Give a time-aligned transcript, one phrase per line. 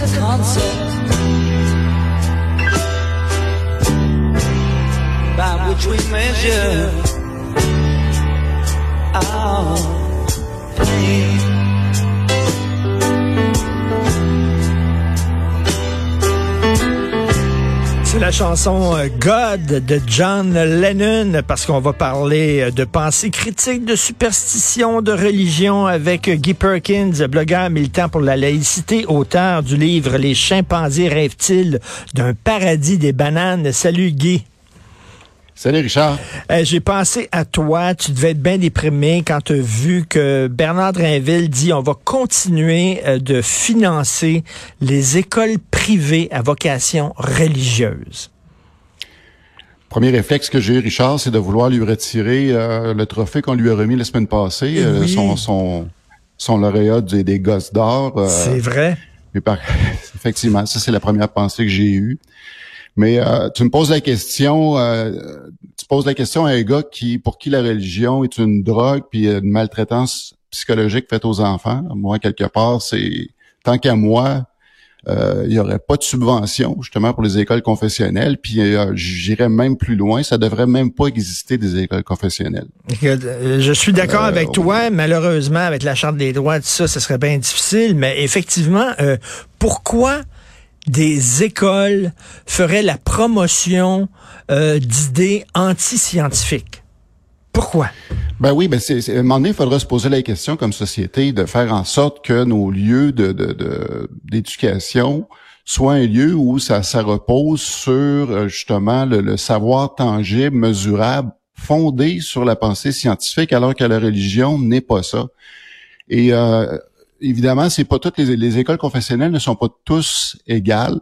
[0.00, 1.08] as a concept
[5.36, 6.90] by which we measure
[9.14, 9.76] our
[10.76, 11.47] pain.
[18.10, 23.28] C'est la chanson euh, God de John Lennon parce qu'on va parler euh, de pensée
[23.28, 29.62] critique, de superstition, de religion avec euh, Guy Perkins, blogueur militant pour la laïcité, auteur
[29.62, 31.80] du livre Les chimpanzés rêvent-ils
[32.14, 33.72] d'un paradis des bananes?
[33.72, 34.47] Salut Guy.
[35.60, 36.18] Salut Richard.
[36.52, 37.92] Euh, J'ai pensé à toi.
[37.96, 41.94] Tu devais être bien déprimé quand tu as vu que Bernard Drinville dit on va
[42.04, 44.44] continuer euh, de financer
[44.80, 48.30] les écoles privées à vocation religieuse.
[49.88, 53.54] Premier réflexe que j'ai eu, Richard, c'est de vouloir lui retirer euh, le trophée qu'on
[53.54, 55.08] lui a remis la semaine passée, Eh oui.
[55.12, 55.88] son, son,
[56.36, 58.28] son lauréat des, des Gosses d'or.
[58.28, 58.96] C'est vrai.
[59.44, 59.58] Par-
[60.14, 62.18] Effectivement, ça c'est la première pensée que j'ai eue.
[62.98, 65.12] Mais euh, tu me poses la question, euh,
[65.78, 69.04] tu poses la question à un gars qui, pour qui la religion est une drogue
[69.08, 71.84] puis une maltraitance psychologique faite aux enfants.
[71.94, 73.28] Moi, quelque part, c'est
[73.62, 74.46] tant qu'à moi,
[75.06, 78.36] euh, il y aurait pas de subvention justement pour les écoles confessionnelles.
[78.36, 82.66] Puis euh, j'irais même plus loin, ça devrait même pas exister des écoles confessionnelles.
[83.04, 84.90] Euh, Je suis d'accord Euh, avec toi.
[84.90, 87.94] Malheureusement, avec la charte des droits, tout ça, ce serait bien difficile.
[87.94, 89.16] Mais effectivement, euh,
[89.60, 90.22] pourquoi
[90.88, 92.12] des écoles
[92.46, 94.08] feraient la promotion
[94.50, 96.82] euh, d'idées anti-scientifiques?
[97.52, 97.90] Pourquoi?
[98.40, 100.56] Ben oui, ben c'est, c'est- à un moment donné, il faudra se poser la question
[100.56, 105.26] comme société de faire en sorte que nos lieux de, de, de- d'éducation
[105.64, 111.32] soient un lieu où ça, ça repose sur euh, justement le, le savoir tangible, mesurable,
[111.54, 115.26] fondé sur la pensée scientifique, alors que la religion n'est pas ça.
[116.08, 116.78] Et euh,
[117.20, 121.00] évidemment, c'est pas toutes les, les écoles confessionnelles ne sont pas tous égales.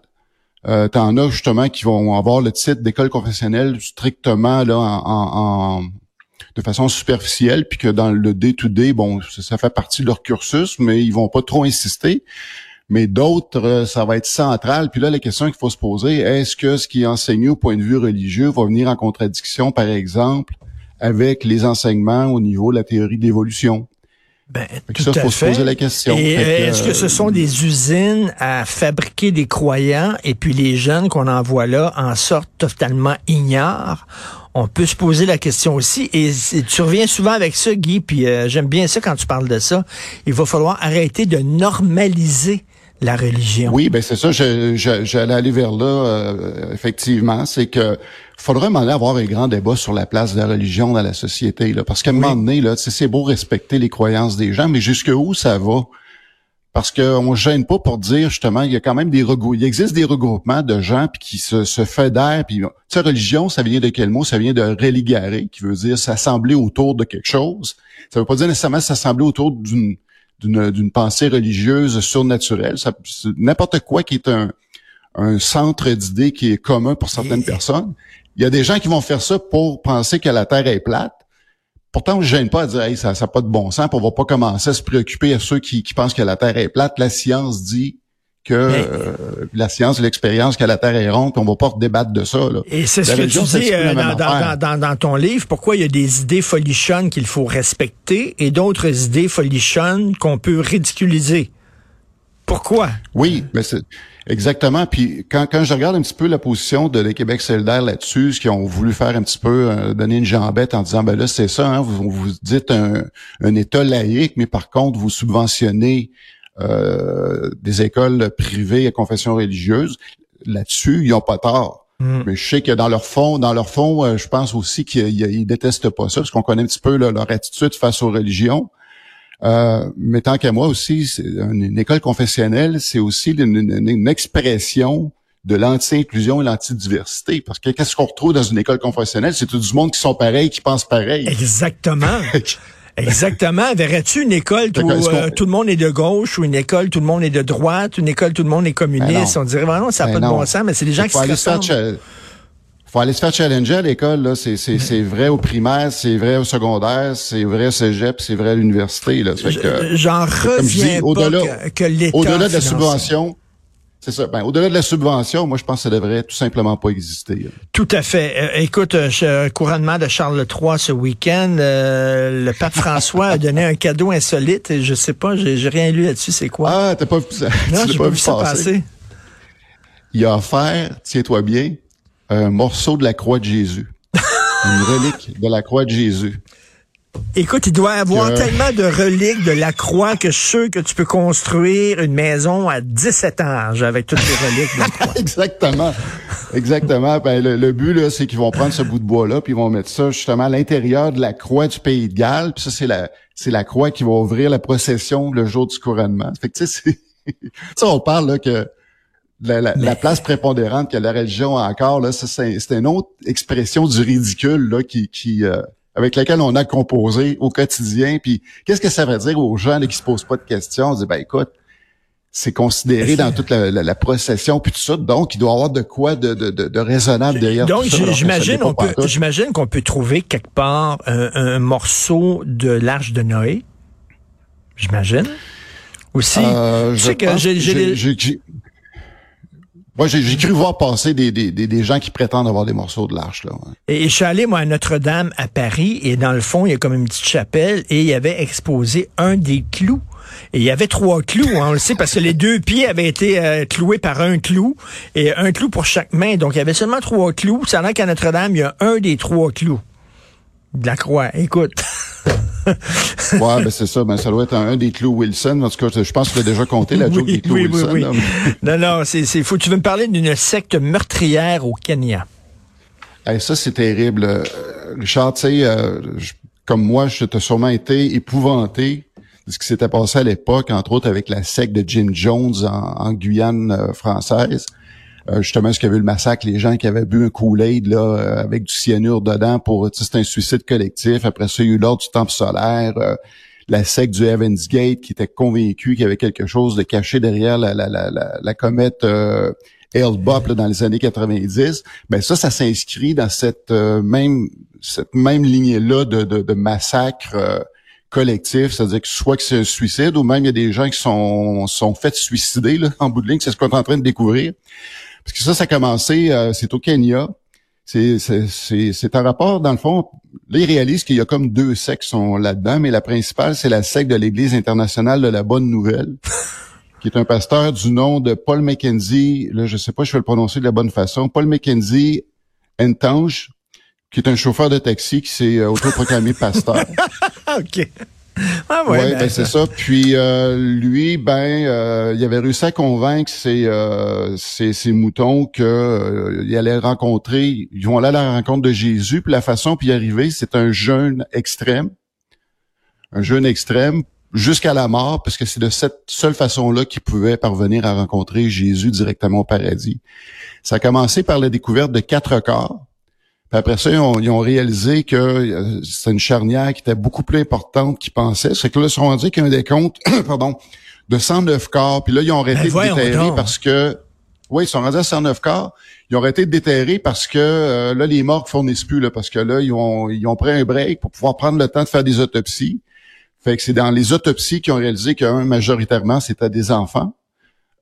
[0.66, 5.84] Euh, T'en as justement qui vont avoir le titre d'école confessionnelle strictement là en, en-
[6.54, 10.22] de façon superficielle, puis que dans le day-to-day, bon, ça, ça fait partie de leur
[10.22, 12.24] cursus, mais ils vont pas trop insister.
[12.88, 14.90] Mais d'autres, euh, ça va être central.
[14.90, 17.56] Puis là, la question qu'il faut se poser, est-ce que ce qui est enseigné au
[17.56, 20.54] point de vue religieux va venir en contradiction, par exemple,
[20.98, 23.86] avec les enseignements au niveau de la théorie de l'évolution?
[24.48, 25.48] Ben, Fait que tout ça, à faut se fait.
[25.48, 26.16] poser la question.
[26.16, 30.14] Et Fait que, euh, est-ce que euh, ce sont des usines à fabriquer des croyants?
[30.22, 34.06] Et puis les jeunes qu'on envoie là en sortent totalement ignorent?
[34.54, 36.08] On peut se poser la question aussi.
[36.12, 36.32] Et
[36.66, 39.58] tu reviens souvent avec ça, Guy, puis euh, j'aime bien ça quand tu parles de
[39.58, 39.84] ça.
[40.26, 42.64] Il va falloir arrêter de normaliser
[43.00, 43.70] la religion.
[43.74, 44.32] Oui, ben c'est ça.
[44.32, 45.84] je- je- J'allais aller vers là.
[45.84, 47.98] euh, effectivement, c'est que
[48.38, 51.12] faudrait m'en aller avoir un grand débat sur la place de la religion dans la
[51.12, 54.68] société, là, parce qu'à un moment donné, là, c'est beau respecter les croyances des gens,
[54.68, 55.82] mais jusque où ça va?
[56.72, 59.54] Parce qu'on ne gêne pas pour dire justement, il y a quand même des regroupements.
[59.58, 62.44] Il existe des regroupements de gens puis qui se, se fédèrent.
[62.46, 64.24] Puis, tu sais, religion, ça vient de quel mot?
[64.24, 67.76] Ça vient de religare, qui veut dire s'assembler autour de quelque chose.
[68.12, 69.96] Ça veut pas dire nécessairement s'assembler autour d'une
[70.38, 72.78] d'une d'une pensée religieuse surnaturelle.
[72.78, 74.50] Ça, c'est n'importe quoi qui est un
[75.16, 77.94] un centre d'idées qui est commun pour certaines personnes.
[78.36, 80.80] Il y a des gens qui vont faire ça pour penser que la Terre est
[80.80, 81.14] plate.
[81.90, 83.98] Pourtant, on ne gêne pas à dire, hey, ça n'a pas de bon sens, puis
[83.98, 86.58] on va pas commencer à se préoccuper à ceux qui, qui pensent que la Terre
[86.58, 86.98] est plate.
[86.98, 87.98] La science dit
[88.46, 89.12] que euh,
[89.52, 92.24] la science et l'expérience que la Terre est ronde, puis on va pas débattre de
[92.24, 92.38] ça.
[92.38, 92.60] Là.
[92.70, 95.82] Et c'est ce que tu dis euh, dans, dans, dans, dans ton livre, pourquoi il
[95.82, 101.50] y a des idées folichonnes qu'il faut respecter et d'autres idées folichonnes qu'on peut ridiculiser?
[102.46, 102.90] Pourquoi?
[103.12, 103.82] Oui, mais c'est
[104.28, 104.86] exactement.
[104.86, 108.34] Puis quand, quand je regarde un petit peu la position de les Québec solidaire là-dessus,
[108.34, 111.16] ce qu'ils ont voulu faire un petit peu, euh, donner une jambette en disant, ben
[111.16, 113.02] là, c'est ça, hein, vous, vous dites un,
[113.42, 116.12] un État laïque, mais par contre, vous subventionnez
[116.60, 119.96] euh, des écoles privées à confession religieuse.
[120.44, 121.86] Là-dessus, ils n'ont pas tort.
[121.98, 122.22] Hmm.
[122.26, 125.08] Mais je sais que dans leur fond, dans leur fond, euh, je pense aussi qu'ils
[125.20, 128.10] ils détestent pas ça, parce qu'on connaît un petit peu là, leur attitude face aux
[128.10, 128.68] religions.
[129.42, 134.08] Euh, mais tant qu'à moi aussi, une, une école confessionnelle, c'est aussi une, une- une
[134.08, 135.12] expression
[135.44, 137.40] de l'anti-inclusion et l'anti-diversité.
[137.40, 139.32] Parce que qu'est-ce qu'on retrouve dans une école confessionnelle?
[139.34, 141.26] C'est tout du monde qui sont pareils, qui pensent pareil.
[141.28, 142.18] Exactement.
[142.96, 143.74] Exactement.
[143.74, 147.00] Verrais-tu une école où euh, tout le monde est de gauche ou une école tout
[147.00, 149.34] le monde est de droite, une école tout le monde est communiste?
[149.34, 149.40] Ben.
[149.42, 151.10] On dirait vraiment ça n'a Ben pas de bon sens, mais c'est des gens qui
[151.10, 151.18] se
[152.88, 156.16] faut aller se faire challenger à l'école là c'est c'est c'est vrai au primaire c'est
[156.16, 160.24] vrai au secondaire c'est vrai au cégep c'est vrai à l'université là fait que- J'en
[160.26, 163.36] comme je dis, reviens pas au-delà- que, que l'État au-delà de la subvention
[164.06, 164.28] c'est ça.
[164.28, 167.50] Ben, au-delà de la subvention, moi, je pense que ça devrait tout simplement pas exister.
[167.72, 168.34] Tout à fait.
[168.36, 173.64] Euh, écoute, euh, couronnement de Charles III ce week-end, euh, le pape François a donné
[173.64, 174.80] un cadeau insolite.
[174.80, 176.30] Je sais pas, j'ai rien lu là-dessus.
[176.30, 176.70] C'est quoi?
[176.72, 178.84] Ah, t'as pas vu ça Non, j'ai pas, vu ça passer.
[180.12, 181.74] Il a offert, tiens-toi bien,
[182.28, 186.38] un morceau de la croix de Jésus, une relique de la croix de Jésus.
[187.34, 190.94] Écoute, il doit y avoir tellement de reliques de la croix que sûr que tu
[190.94, 195.12] peux construire une maison à 17 étages avec toutes les reliques de la croix.
[195.16, 195.94] Exactement.
[196.54, 197.18] Exactement.
[197.18, 199.70] Ben, le, but, là, c'est qu'ils vont prendre ce bout de bois-là, puis ils vont
[199.70, 202.52] mettre ça justement à l'intérieur de la croix du pays de Galles.
[202.54, 205.78] Puis ça, c'est la, c'est la croix qui va ouvrir la procession le jour du
[205.78, 206.32] couronnement.
[206.40, 206.98] Fait que, tu sais,
[207.82, 208.68] on parle là, que
[209.42, 213.86] la, la, place prépondérante que la religion a encore, là, c'est, c'est une autre expression
[213.86, 215.60] du ridicule là, qui, qui, euh,
[215.96, 218.18] avec laquelle on a composé au quotidien.
[218.22, 220.90] Puis qu'est-ce que ça veut dire aux gens là, qui se posent pas de questions?
[220.90, 221.50] On dit, ben écoute,
[222.30, 225.80] c'est considéré dans toute la, procession puis tout ça, donc il doit y avoir de
[225.80, 227.64] quoi de, de, de, raisonnable derrière.
[227.64, 233.22] Donc j'imagine on peut j'imagine qu'on peut trouver quelque part un, morceau de l'arche de
[233.22, 233.64] Noé.
[234.76, 235.24] J'imagine.
[236.12, 236.40] Aussi.
[236.42, 238.38] Euh, tu sais que j'ai
[239.98, 243.14] moi, j'ai cru voir passer des, des, des, gens qui prétendent avoir des morceaux de
[243.14, 243.44] l'arche.
[243.44, 243.52] Là,
[243.88, 246.74] et, je suis allé, moi, à Notre-Dame, à Paris, et dans le fond, il y
[246.74, 250.02] a comme une petite chapelle, et il y avait exposé un des clous.
[250.52, 252.86] Et il y avait trois clous, hein, on le sait, parce que les deux pieds
[252.86, 254.76] avaient été euh, cloués par un clou,
[255.14, 256.36] et un clou pour chaque main.
[256.36, 257.64] Donc, il y avait seulement trois clous.
[257.66, 259.80] Ça a qu'à Notre-Dame, il y a un des trois clous
[260.74, 261.34] de la croix.
[261.34, 261.72] Écoute.
[263.32, 264.04] ouais, ben c'est ça.
[264.04, 265.62] Ben ça doit être un, des clous Wilson.
[265.62, 267.88] En tout cas, je pense que tu as déjà compté la joke des clous Wilson.
[267.92, 268.04] Oui,
[268.62, 269.58] non, non, c'est fou.
[269.58, 272.26] Tu veux me parler d'une secte meurtrière au Kenya?
[273.38, 274.24] ça, c'est terrible.
[274.24, 274.42] Euh,
[274.98, 276.00] Richard, tu sais, euh,
[276.64, 279.04] comme moi, je t'ai sûrement été épouvanté
[279.46, 282.54] de ce qui s'était passé à l'époque, entre autres avec la secte de Jim Jones
[282.64, 284.66] en, Guyane euh, française.
[285.30, 287.30] Euh, justement ce qu'il y avait eu le massacre, les gens qui avaient bu un
[287.30, 291.24] Kool-Aid là euh, avec du cyanure dedans pour c'était un suicide collectif.
[291.24, 293.16] Après ça, il y a eu l'ordre du temple solaire, euh,
[293.68, 297.18] la secte du Heaven's Gate qui était convaincu qu'il y avait quelque chose de caché
[297.18, 299.52] derrière la, la, la, la, comète euh,
[299.94, 301.82] Hale-Bopp dans les années 90.
[302.08, 304.48] Ben ça, ça s'inscrit dans cette même
[304.80, 307.66] cette même lignée-là de, de, de massacre
[308.10, 310.88] collectif, c'est-à-dire que soit que c'est un suicide ou même il y a des gens
[310.88, 313.82] qui sont sont faits suicider là, en bout de ligne, c'est ce qu'on est en
[313.82, 314.52] train de découvrir.
[315.26, 317.28] Parce que ça, ça a commencé, euh, c'est au Kenya.
[317.84, 320.08] C'est, un rapport, dans le fond,
[320.48, 323.68] là, ils réalisent qu'il y a comme deux sectes sont là-dedans, mais la principale, c'est
[323.68, 326.16] la secte de l'Église internationale de la Bonne Nouvelle,
[327.00, 330.12] qui est un pasteur du nom de Paul Mackenzie, là, je sais pas si je
[330.12, 332.24] vais le prononcer de la bonne façon, Paul Mackenzie
[332.80, 333.50] Entange,
[334.12, 336.84] qui est un chauffeur de taxi qui s'est euh, autoproclamé pasteur.
[337.58, 337.88] OK.
[338.68, 339.66] Ah ouais, ben, ben c'est ça.
[339.66, 346.42] Puis euh, lui, ben, euh, il avait réussi à convaincre ses, euh, ses, moutons que
[346.44, 349.22] il allait rencontrer, ils vont aller à la rencontre de Jésus.
[349.22, 351.90] Puis la façon puis y arriver, c'est un jeûne extrême,
[353.12, 354.02] un jeûne extrême
[354.34, 358.50] jusqu'à la mort, parce que c'est de cette seule façon-là qu'ils pouvaient parvenir à rencontrer
[358.50, 360.00] Jésus directement au paradis.
[360.62, 362.85] Ça a commencé par la découverte de quatre corps
[363.50, 367.38] puis après ça, ils ont, réalisé que euh, c'est une charnière qui était beaucoup plus
[367.38, 368.54] importante qu'ils pensaient.
[368.54, 370.56] C'est que là, ils se sont rendus qu'il y a un décompte, pardon,
[371.08, 372.02] de 109 corps.
[372.02, 373.98] Puis là, ils ont arrêté ben, de déterrer parce que...
[374.48, 375.74] Oui, ils sont rendus à 109 corps.
[376.08, 379.28] Ils ont arrêté de déterrer parce que euh, là, les morts fournissent plus, là, parce
[379.28, 381.88] que là, ils ont, ils ont pris un break pour pouvoir prendre le temps de
[381.88, 382.80] faire des autopsies.
[383.42, 387.15] Fait que c'est dans les autopsies qu'ils ont réalisé que, majoritairement, c'était des enfants.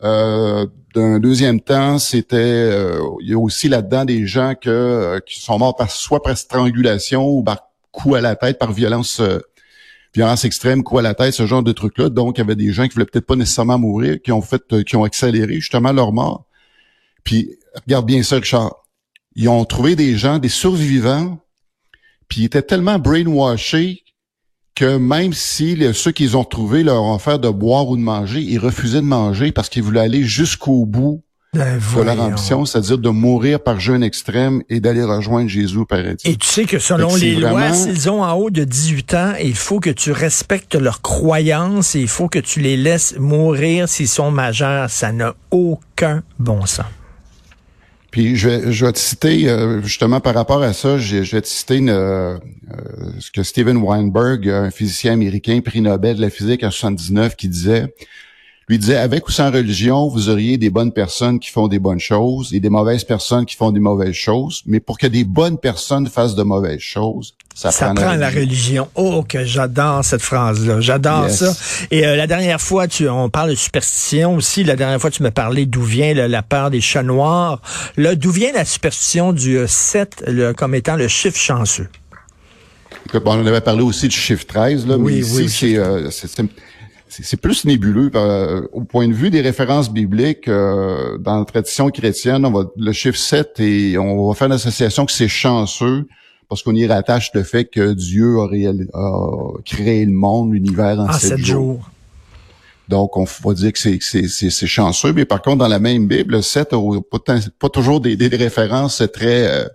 [0.05, 5.21] Euh, d'un deuxième temps, c'était euh, il y a aussi là-dedans des gens que, euh,
[5.21, 9.23] qui sont morts par soit par strangulation ou par coup à la tête, par violence
[10.15, 12.09] violence extrême, coup à la tête, ce genre de trucs-là.
[12.09, 14.63] Donc, il y avait des gens qui voulaient peut-être pas nécessairement mourir, qui ont fait,
[14.85, 16.47] qui ont accéléré justement leur mort.
[17.25, 17.51] Puis,
[17.85, 18.77] regarde bien ça, Richard.
[19.35, 21.39] Ils ont trouvé des gens, des survivants,
[22.29, 24.04] puis ils étaient tellement brainwashés
[24.75, 28.41] que même si ceux qu'ils ont retrouvés leur ont offert de boire ou de manger,
[28.41, 31.23] ils refusaient de manger parce qu'ils voulaient aller jusqu'au bout
[31.55, 35.85] ben, de leur ambition, c'est-à-dire de mourir par jeûne extrême et d'aller rejoindre Jésus au
[35.85, 36.29] paradis.
[36.29, 39.55] Et tu sais que selon les lois, s'ils ont en haut de 18 ans, il
[39.55, 44.09] faut que tu respectes leurs croyances et il faut que tu les laisses mourir s'ils
[44.09, 44.91] sont majeurs.
[44.91, 46.87] Ça n'a aucun bon sens.
[48.15, 51.43] Puis je vais, je vais te citer, euh, justement par rapport à ça, je, vais
[51.43, 52.39] te citer une, euh,
[53.19, 57.49] ce que Steven Weinberg, un physicien américain, prix Nobel de la physique en 79, qui
[57.49, 57.93] disait
[58.69, 62.01] lui disait, avec ou sans religion, vous auriez des bonnes personnes qui font des bonnes
[62.01, 64.63] choses et des mauvaises personnes qui font des mauvaises choses.
[64.67, 68.31] Mais pour que des bonnes personnes fassent de mauvaises choses, ça, Ça prend, prend la
[68.31, 68.89] religion.
[68.95, 70.81] Oh, que j'adore cette phrase-là.
[70.81, 71.39] J'adore Yes.
[71.39, 71.53] ça.
[71.91, 74.65] Et euh, la dernière fois, tu, on parle de superstition aussi.
[74.65, 77.61] La dernière fois, tu me parlais d'où vient le- la peur des chats noirs.
[77.97, 80.25] Là, d'où vient la superstition du 7
[80.57, 81.89] comme étant le chiffre chanceux?
[83.07, 85.77] Écoute, bon, on avait parlé aussi du chiffre 13, là, Oui, mais ici, oui, c'est,
[85.77, 86.11] euh,
[87.23, 88.11] c'est, plus nébuleux.
[88.15, 92.65] euh, au point de vue des références bibliques, euh, dans la tradition chrétienne, on va,
[92.77, 96.07] le chiffre 7, et on va faire l'association que c'est chanceux,
[96.49, 98.49] parce qu'on y rattache le fait que Dieu a,
[99.65, 101.45] créé le monde, l'univers en, En sept, 7 jours.
[101.47, 101.91] jours.
[102.89, 105.13] Donc, on va dire que c'est, que c'est, c'est, c'est chanceux.
[105.13, 106.79] Mais par contre, dans la même Bible, le 7 a
[107.59, 109.67] pas, toujours des, des références très...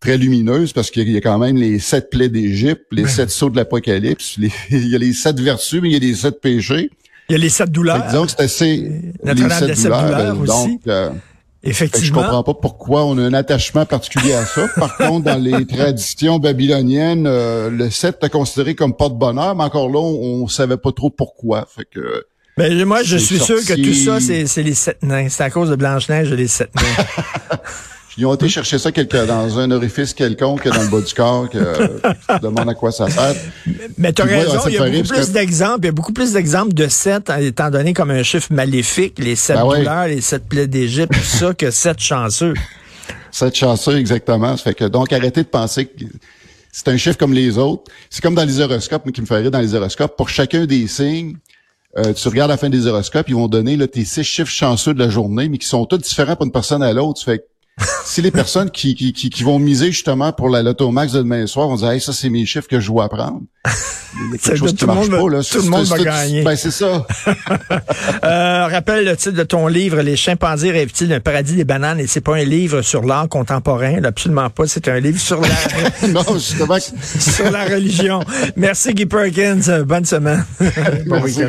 [0.00, 3.50] très lumineuses parce qu'il y a quand même les sept plaies d'Égypte, les sept sauts
[3.50, 6.40] de l'Apocalypse, les- il y a les sept vertus, mais il y a les sept
[6.40, 6.90] péchés.
[7.28, 8.02] Il y a les sept Fait douleurs.
[8.04, 8.90] que disons que c'est assez...
[9.24, 10.46] Notre-Dame des sept douleurs aussi.
[10.68, 11.18] Donc, euh, fait que
[11.64, 12.22] je Effectivement.
[12.22, 14.68] comprends pas pourquoi on a un attachement particulier à ça.
[14.76, 19.88] Par contre, dans les traditions babyloniennes, euh, le 7 est considéré comme porte-bonheur, mais encore
[19.90, 21.66] là, on, on savait pas trop pourquoi.
[21.74, 22.24] Fait que...
[22.56, 25.28] Mais moi, je suis sûr que tout ça, c'est c'est les sept nains.
[25.28, 27.04] C'est à cause de Blanche-Neige et les sept nains.
[28.18, 31.48] Ils ont été chercher ça quelque, dans un orifice quelconque dans le bas du corps,
[31.48, 33.36] que tu te demandes à quoi ça sert.
[33.96, 35.78] Mais tu as moi, raison, il y a beaucoup plus d'exemples.
[35.82, 39.36] Il y a beaucoup plus d'exemples de sept, étant donné comme un chiffre maléfique, les
[39.36, 39.78] sept Ben ouais.
[39.78, 42.54] douleurs, les sept plaies d'Égypte, tout ça, que sept chanceux.
[43.30, 44.56] Cette chanceux, exactement.
[44.56, 46.04] Ça fait que donc arrêtez de penser que
[46.72, 47.84] c'est un chiffre comme les autres.
[48.10, 50.16] C'est comme dans les horoscopes, mais qui me fait rire dans les horoscopes.
[50.16, 51.36] Pour chacun des signes,
[51.96, 54.92] euh, tu regardes la fin des horoscopes, ils vont donner là, tes six chiffres chanceux
[54.92, 57.20] de la journée, mais qui sont tous différents pour une personne à l'autre.
[57.20, 57.44] Ça fait que
[58.04, 61.18] si les personnes qui, qui, qui, qui vont miser justement pour la Loto Max de
[61.18, 63.40] demain soir vont dire hey, ça c'est mes chiffres que je dois prendre.
[64.14, 65.22] Il y a Ça quelque chose veut- qui tout le marche monde pas.
[65.24, 65.42] va- Là.
[65.44, 66.42] tout le C'est- monde c'est- va c'est- gagner.
[66.42, 67.06] Ben c'est ça.
[68.24, 72.00] Euh, rappelle le titre de ton livre, Les chimpanzés rêvent-ils d'un paradis des bananes?
[72.00, 74.66] Et c'est pas un livre sur l'art contemporain, là, absolument pas.
[74.66, 75.48] C'est un livre sur la,
[76.08, 76.78] non, justement.
[76.80, 78.20] sur la religion.
[78.56, 79.82] Merci Guy Perkins.
[79.86, 80.44] Bonne semaine.
[81.06, 81.40] Bon Merci.